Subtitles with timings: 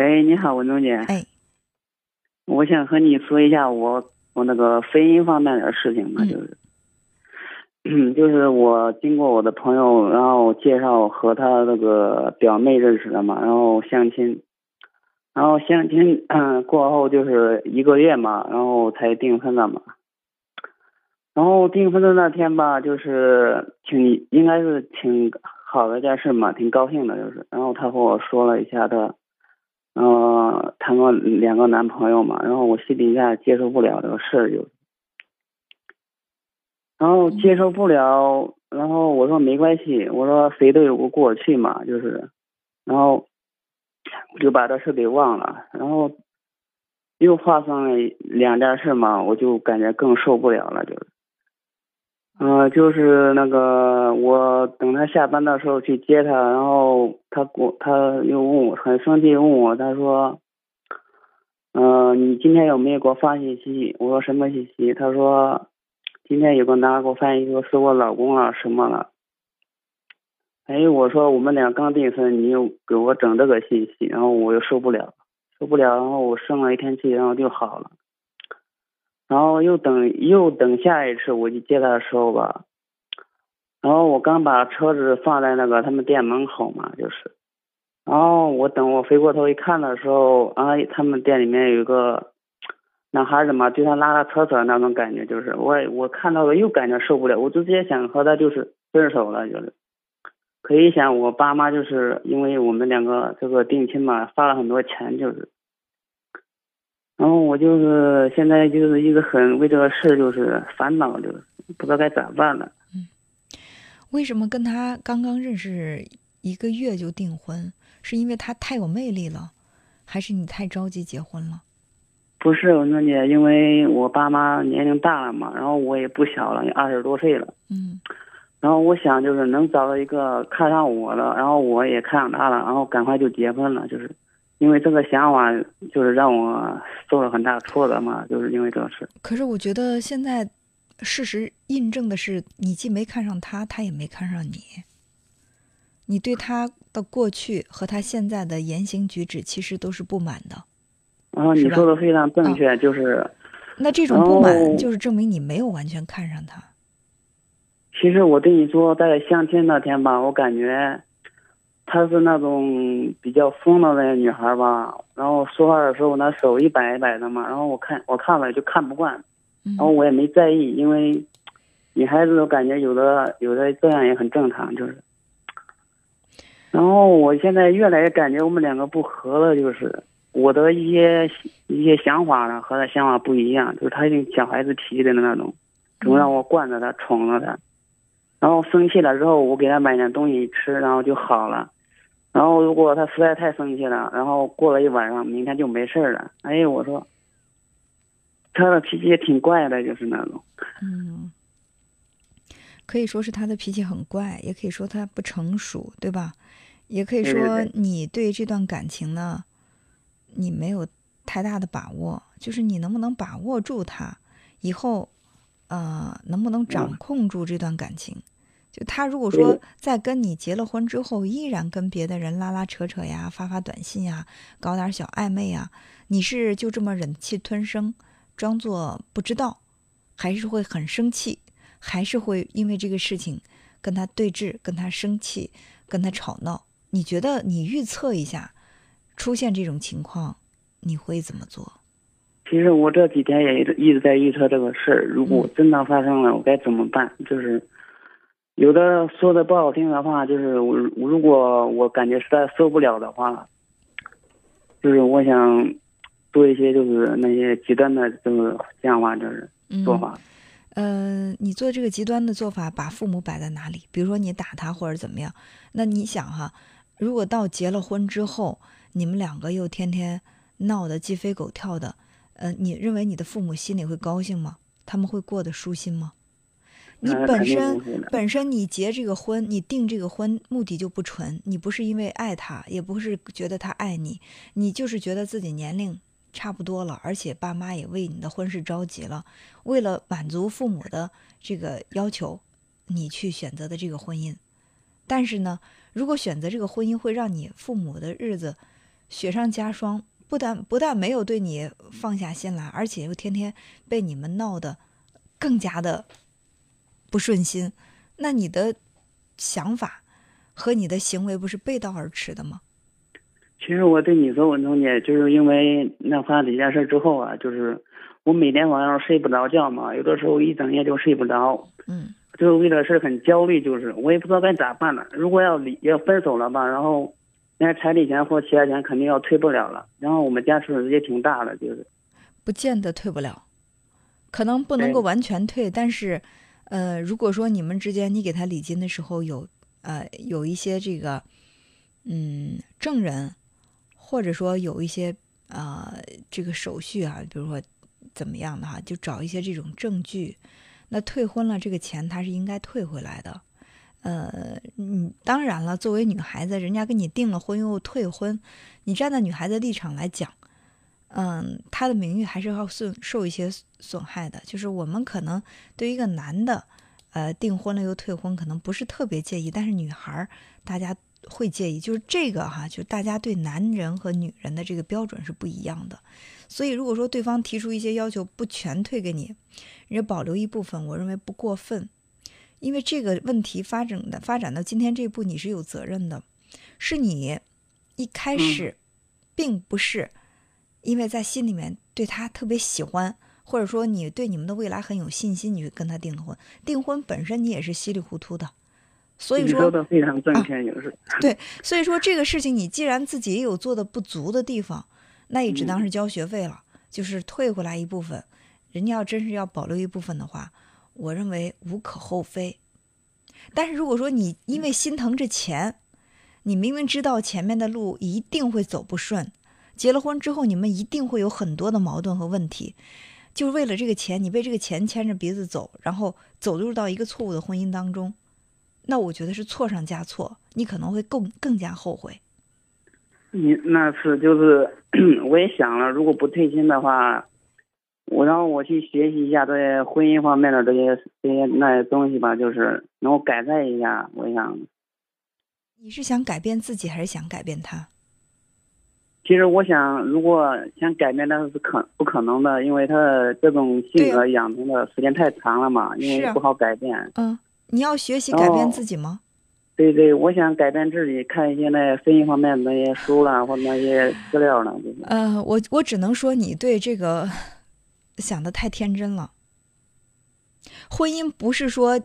[0.00, 0.94] 喂，你好，文中姐。
[0.94, 1.24] 哎，
[2.46, 6.56] 我想和你说一下我我那个婚姻方面的事情嘛，嗯就是，
[7.84, 14.40] 嗯，就是我经过我的朋友，然后介绍和他那个表妹认识的嘛，然后相亲，
[15.34, 19.82] 然后相亲嗯过后就是一个月嘛，然后才订婚的嘛。
[21.34, 27.46] 然后订婚的那天吧，就是挺应该是挺好的一件事嘛，挺高兴的，就是。
[27.50, 29.14] 然后他和我说了一下他，
[29.94, 34.68] 呃，谈过两个男朋友嘛，然后我心里下接受不了这个事儿，就，
[36.98, 42.30] 然后接受不了，然后我说没关系，我说谁都有个过去嘛，就是，
[42.84, 43.26] 然后
[44.34, 46.12] 我就把这事给忘了，然后
[47.18, 51.06] 又发生了两件事嘛，我就感觉更受不了了，就是。
[52.42, 57.90] 嗯、就是那个我等他下班的时候去接他，然后他给我他
[58.24, 60.38] 又问我很生气问我，他说，
[61.72, 63.96] 嗯、你今天有没有给我发信息？
[63.98, 64.94] 我说什么信息？
[64.94, 65.66] 他说，
[66.28, 69.10] 今天有个男的给我发信息说是我老公了什么了。
[70.66, 75.14] 哎，我说我们俩刚订婚，你又给我整这个信息，然后我又受不了，
[75.58, 77.90] 受不了，然后我生了一天气，然后就好了。
[79.28, 82.64] 然后又等又等下一次我去接他的时候吧，
[83.82, 87.32] 然后我刚把车子放在那个他们店门口嘛，就是，
[88.04, 92.32] 然后我等我回过头一看的时候，啊，他们店里面有一个
[93.10, 99.72] 男孩子嘛，对他拉拉扯扯那种感觉，就是我我看到了又感觉受不了，我直接想和他就是分手了，就是。
[100.62, 105.48] 可以想，我爸妈就是因为我们两个这个定亲嘛，花了很多钱，就是。
[107.16, 111.42] 然后我就是现在就是一直很为这个事就是烦恼，就是
[111.78, 112.70] 不知道该咋办了。
[114.10, 116.04] 为什么跟他刚刚认识
[116.40, 117.72] 一个月就订婚？
[118.02, 119.50] 是因为他太有魅力了，
[120.04, 121.62] 还是你太着急结婚了？
[122.38, 127.52] 不是我说姐，因为我爸妈年龄大了嘛，然后我也不小了，也二十多岁了。
[127.68, 128.00] 嗯
[128.58, 133.88] 然后我想就是能找到一个看上我的，然后我也看上他了，然后赶快就结婚了。
[133.88, 134.10] 就是
[134.58, 135.50] 因为这个想法，
[135.92, 136.78] 就是让我
[137.08, 139.08] 受了很大挫折嘛，就是因为这个事。
[139.22, 140.46] 可是我觉得现在
[141.02, 144.84] 事实印证的是，你既没看上他，他也没看上你。
[146.06, 150.64] 你对他的过去和他现在的言行举止，其实都是不满的。
[151.30, 153.24] 然后你说的非常正确，就是
[153.78, 156.62] 那这种不满，哦就是证明你没有完全看上他。
[158.00, 161.00] 其实我对你说，在相亲那天吧，我感觉
[161.86, 169.24] 她是那种比较疯的那个女孩吧，然后说话的时候那手一摆一摆的嘛，然后我看我看了就看不惯，嗯
[169.64, 171.24] 然后我也没在意，因为
[171.94, 174.96] 女孩子我感觉有的有的这样也很正常，就是。
[176.70, 181.28] 然后我现在越来越感觉我们两个不合了，就是我的一些
[181.66, 185.52] 一些想法呢和他想法不一样，就是他有点小孩子脾气的那种，
[186.00, 187.58] 总让我惯着他，宠着他。
[188.38, 191.70] 然后生气了之后，我给他买点东西吃，然后就好了。
[192.32, 196.30] 然后如果他实在太生气了，然后过了一晚上，明天就没事儿了。
[196.42, 197.04] 哎，我说，
[198.52, 200.42] 他的脾气也挺怪的，就是那种。
[200.82, 201.30] 嗯，
[202.86, 206.32] 可以说是他的脾气很怪，也可以说他不成熟，对吧？
[206.88, 209.44] 也可以说你对这段感情呢，
[210.34, 210.86] 你没有
[211.24, 214.18] 太大的把握，就是你能不能把握住他，
[214.60, 215.08] 以后，
[215.68, 218.20] 呃，能不能掌控住这段感情？
[218.72, 224.26] 就他如果说在跟你结了婚之后，依然跟别的人拉拉扯扯呀、发发短信呀、
[224.58, 225.70] 搞点小暧昧呀，
[226.08, 227.94] 你是就这么忍气吞声，
[228.40, 229.58] 装作不知道，
[230.16, 231.40] 还是会很生气，
[231.78, 233.38] 还是会因为这个事情
[233.82, 235.50] 跟他对峙、跟他生气、
[235.86, 236.64] 跟他吵闹？
[236.88, 238.52] 你觉得你预测一下，
[239.14, 240.36] 出现这种情况，
[240.80, 241.70] 你会怎么做？
[242.48, 247.12] 其实我这几天也一直在预测这个事儿，如果真的发生了，我该怎么办？
[247.28, 247.62] 就是
[248.54, 253.46] 有的说的不好听的话，就是我如果我感觉实在受不了的话，
[254.82, 255.74] 就是我想
[256.32, 259.50] 做一些就是那些极端的这个想法，就是
[259.84, 260.18] 做法。
[260.74, 263.82] 呃，你做这个极端的做法，把父母摆在哪里？
[263.90, 265.34] 比如说你打他或者怎么样？
[265.72, 266.52] 那你想哈，
[266.98, 268.60] 如果到结了婚之后，
[268.92, 270.20] 你们两个又天天
[270.58, 271.96] 闹得鸡飞狗跳的，
[272.34, 274.58] 呃，你认为你的父母心里会高兴吗？
[274.86, 276.12] 他们会过得舒心吗？
[277.00, 277.80] 你本身
[278.12, 284.20] 本身你结这个婚，你定这个婚目的就不纯，你不是因为爱他，也不是觉得他爱你，
[284.54, 285.98] 你就是觉得自己年龄
[286.32, 289.24] 差不多了，而且爸妈也为你的婚事着急了，
[289.64, 291.10] 为了满足父母的
[291.40, 292.40] 这个要求，
[292.86, 294.36] 你去选择的这个婚姻。
[295.06, 295.58] 但是呢，
[295.92, 298.56] 如果选择这个婚姻会让你父母的日子
[299.08, 303.52] 雪上加霜，不但不但没有对你放下心来，而且又天天
[303.88, 304.76] 被你们闹得
[305.38, 306.04] 更加的
[307.10, 307.72] 不顺心，
[308.18, 308.76] 那你的
[309.36, 310.04] 想法
[310.54, 312.60] 和你的行为不是背道而驰的吗？
[313.60, 317.80] 其实我对你说，文中姐，就是因为那发生这件事之后啊，就是
[318.24, 321.68] 我每天晚上睡不着觉嘛，有的时候一整夜就睡不着。
[321.86, 322.14] 嗯。
[322.38, 325.06] 就为了事很焦虑，就是我也不知道该咋办了。
[325.12, 327.12] 如果要离要分手了吧，然后
[327.58, 329.84] 那彩礼钱或其他钱肯定要退不了了。
[329.98, 331.86] 然后我们家损失也挺大的，就是
[332.42, 333.42] 不见得退不了，
[334.30, 335.70] 可能不能够完全退。
[335.70, 336.22] 但是，
[336.70, 339.46] 呃，如果说你们之间你给他礼金的时候有
[339.82, 341.22] 呃有一些这个
[342.06, 343.34] 嗯证人，
[344.10, 345.14] 或者说有一些
[345.46, 345.96] 啊
[346.28, 347.62] 这个手续啊，比如说
[348.12, 350.36] 怎么样的哈，就找一些这种证据。
[350.88, 353.40] 那退婚了，这个钱他是应该退回来的，
[354.02, 358.40] 呃，嗯，当然了，作为女孩子，人家跟你订了婚又退婚，
[358.82, 360.32] 你站在女孩子立场来讲，
[361.10, 363.48] 嗯，她的名誉还是要受受一些
[363.78, 364.42] 损害的。
[364.44, 365.40] 就是我们可能
[365.76, 366.64] 对于一个男的，
[367.10, 370.28] 呃，订婚了又退婚，可能不是特别介意，但是女孩儿
[370.64, 370.96] 大家
[371.28, 375.98] 会介意，就是这个哈，就大家对男人和女人的这个标准是不一样的。
[376.48, 379.34] 所以，如果说对方提出一些要求，不全退给你，
[379.88, 381.88] 人家保留一部分，我认为不过分。
[382.58, 386.22] 因为这个问题发展的发展到今天这一步，你是有责任的，
[386.78, 387.38] 是你
[387.96, 388.76] 一开始
[389.34, 390.10] 并不是
[390.82, 396.36] 因为在心里面对他特别喜欢，或者说你对你们的未来很有信心，你跟他订的婚。
[396.64, 398.50] 订婚本身你也是稀里糊涂的，
[399.20, 401.38] 所以说的非常正确，就是对。
[401.62, 404.84] 所以说这个事情，你既然自己也有做的不足的地方。
[405.32, 408.24] 那也只当是交学费了，就是退回来一部分。
[408.72, 410.50] 人家要真是要保留一部分的话，
[410.94, 412.58] 我认为无可厚非。
[413.54, 415.76] 但是如果说你因为心疼这钱，
[416.42, 419.30] 你明明知道前面的路一定会走不顺，
[419.76, 422.74] 结了婚之后你们一定会有很多的矛盾和问题，
[423.32, 428.12] 就是为了这个钱，你被这个钱牵着鼻子走，然后走入到一个错误的婚姻当中，
[428.86, 432.20] 那我觉得是错上加错，你可能会更更加后悔。
[433.30, 434.68] 你那次就是，
[435.24, 437.24] 我也想了，如果不退亲的话，
[438.06, 444.10] 我让我去学习一下这些婚姻方面的这些这些那些东西吧，就是能够改善一下。
[444.14, 444.58] 我想，
[445.80, 447.86] 你是想改变自己还是想改变他？
[449.22, 452.94] 其实我想，如果想改变，那是可不可能的，因为他
[453.34, 456.98] 这种性格养成的时间太长了嘛，因为不好改变。
[457.14, 457.38] 嗯，
[457.70, 459.20] 你要学习改变自己吗？
[459.76, 464.78] 对对，我想改变自己，看一些那婚姻方面的那些书啦，或那些资料了。
[465.04, 467.26] 呃，我我只能说你对这个
[468.18, 469.32] 想的太天真了。
[470.90, 471.98] 婚姻不是说，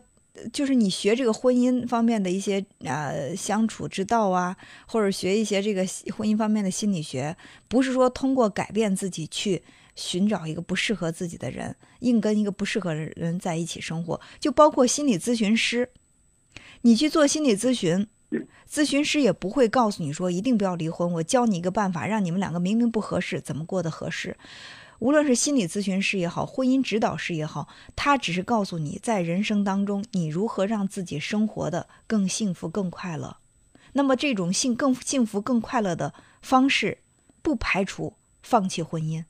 [0.50, 5.82] 就是你学这个婚姻方面的一些呃相处之道啊，或者学一些这个
[6.16, 7.36] 婚姻方面的心理学，
[7.68, 9.62] 不是说通过改变自己去
[9.96, 15.90] 寻找一个不适合自己的人，硬跟一个不适合的人在一起生活，就包括心理咨询师。
[16.82, 18.06] 你去做心理咨询，
[18.70, 21.10] 咨询师也不会告诉你说一定不要离婚。
[21.14, 24.36] 我教你一个办法，让你们两个明明不合适，怎么过得合适？
[24.98, 33.38] 无论是心理咨询师也好，婚姻指导师也好，他只是告诉你在人生当中你如何让自己生活的更幸福、更快乐。
[33.92, 36.98] 那么这种幸更幸福、更快乐的方式，
[37.42, 39.24] 不排除放弃婚姻。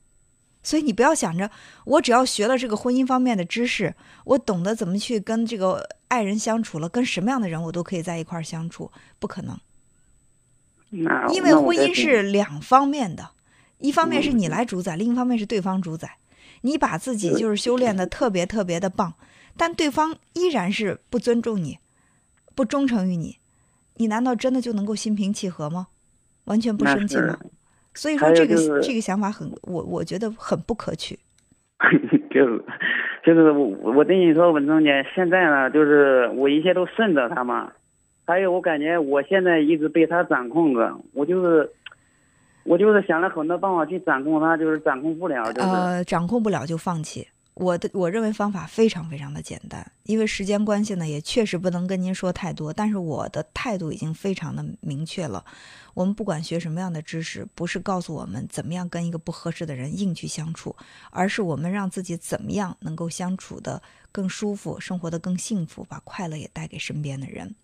[0.67, 1.49] 所以你不要想着
[1.85, 3.95] 我只要学了这个婚姻方面的知识，
[4.25, 9.57] 我懂得怎么去跟这个爱人相处了，跟什么样的人我都可以在一块儿相处，不可能。
[10.91, 13.29] 因为婚姻是两方面的，
[13.77, 16.17] 一方面是你来主宰，另一方面是对方主宰。
[16.63, 19.13] 你把自己就是修炼的特别特别的棒，
[19.55, 21.79] 但对方依然是不尊重你，
[22.53, 23.37] 不忠诚于你，
[23.95, 25.87] 你难道真的就能够心平气和吗？
[26.43, 27.39] 完全不生气吗？
[27.97, 31.17] 所以说这个这个想法很我我觉得很不可取，
[32.29, 32.63] 就是
[33.25, 37.71] 就是我我跟你说文忠姐，现在呢就是我一切都顺着他嘛，
[38.25, 41.69] 还有我感觉我现在一直被他掌控着，我就是
[42.63, 47.27] 我就是想了很多办法去掌控他，就是掌控不了，呃，掌控不了就放弃。
[47.59, 52.71] 我的我认为方法非常非常的简单，因为时间关系呢，也确实不能跟您说太多。
[52.71, 55.43] 但是我的态度已经非常的明确了。
[55.95, 60.75] 我们不管学什么样的知识，不是告诉我们怎么样跟一个不合适的人硬去相处，
[61.09, 67.55] 而是我们让自己怎么样能够相处的更舒服，生活的更幸福，把快乐也带给身边的人。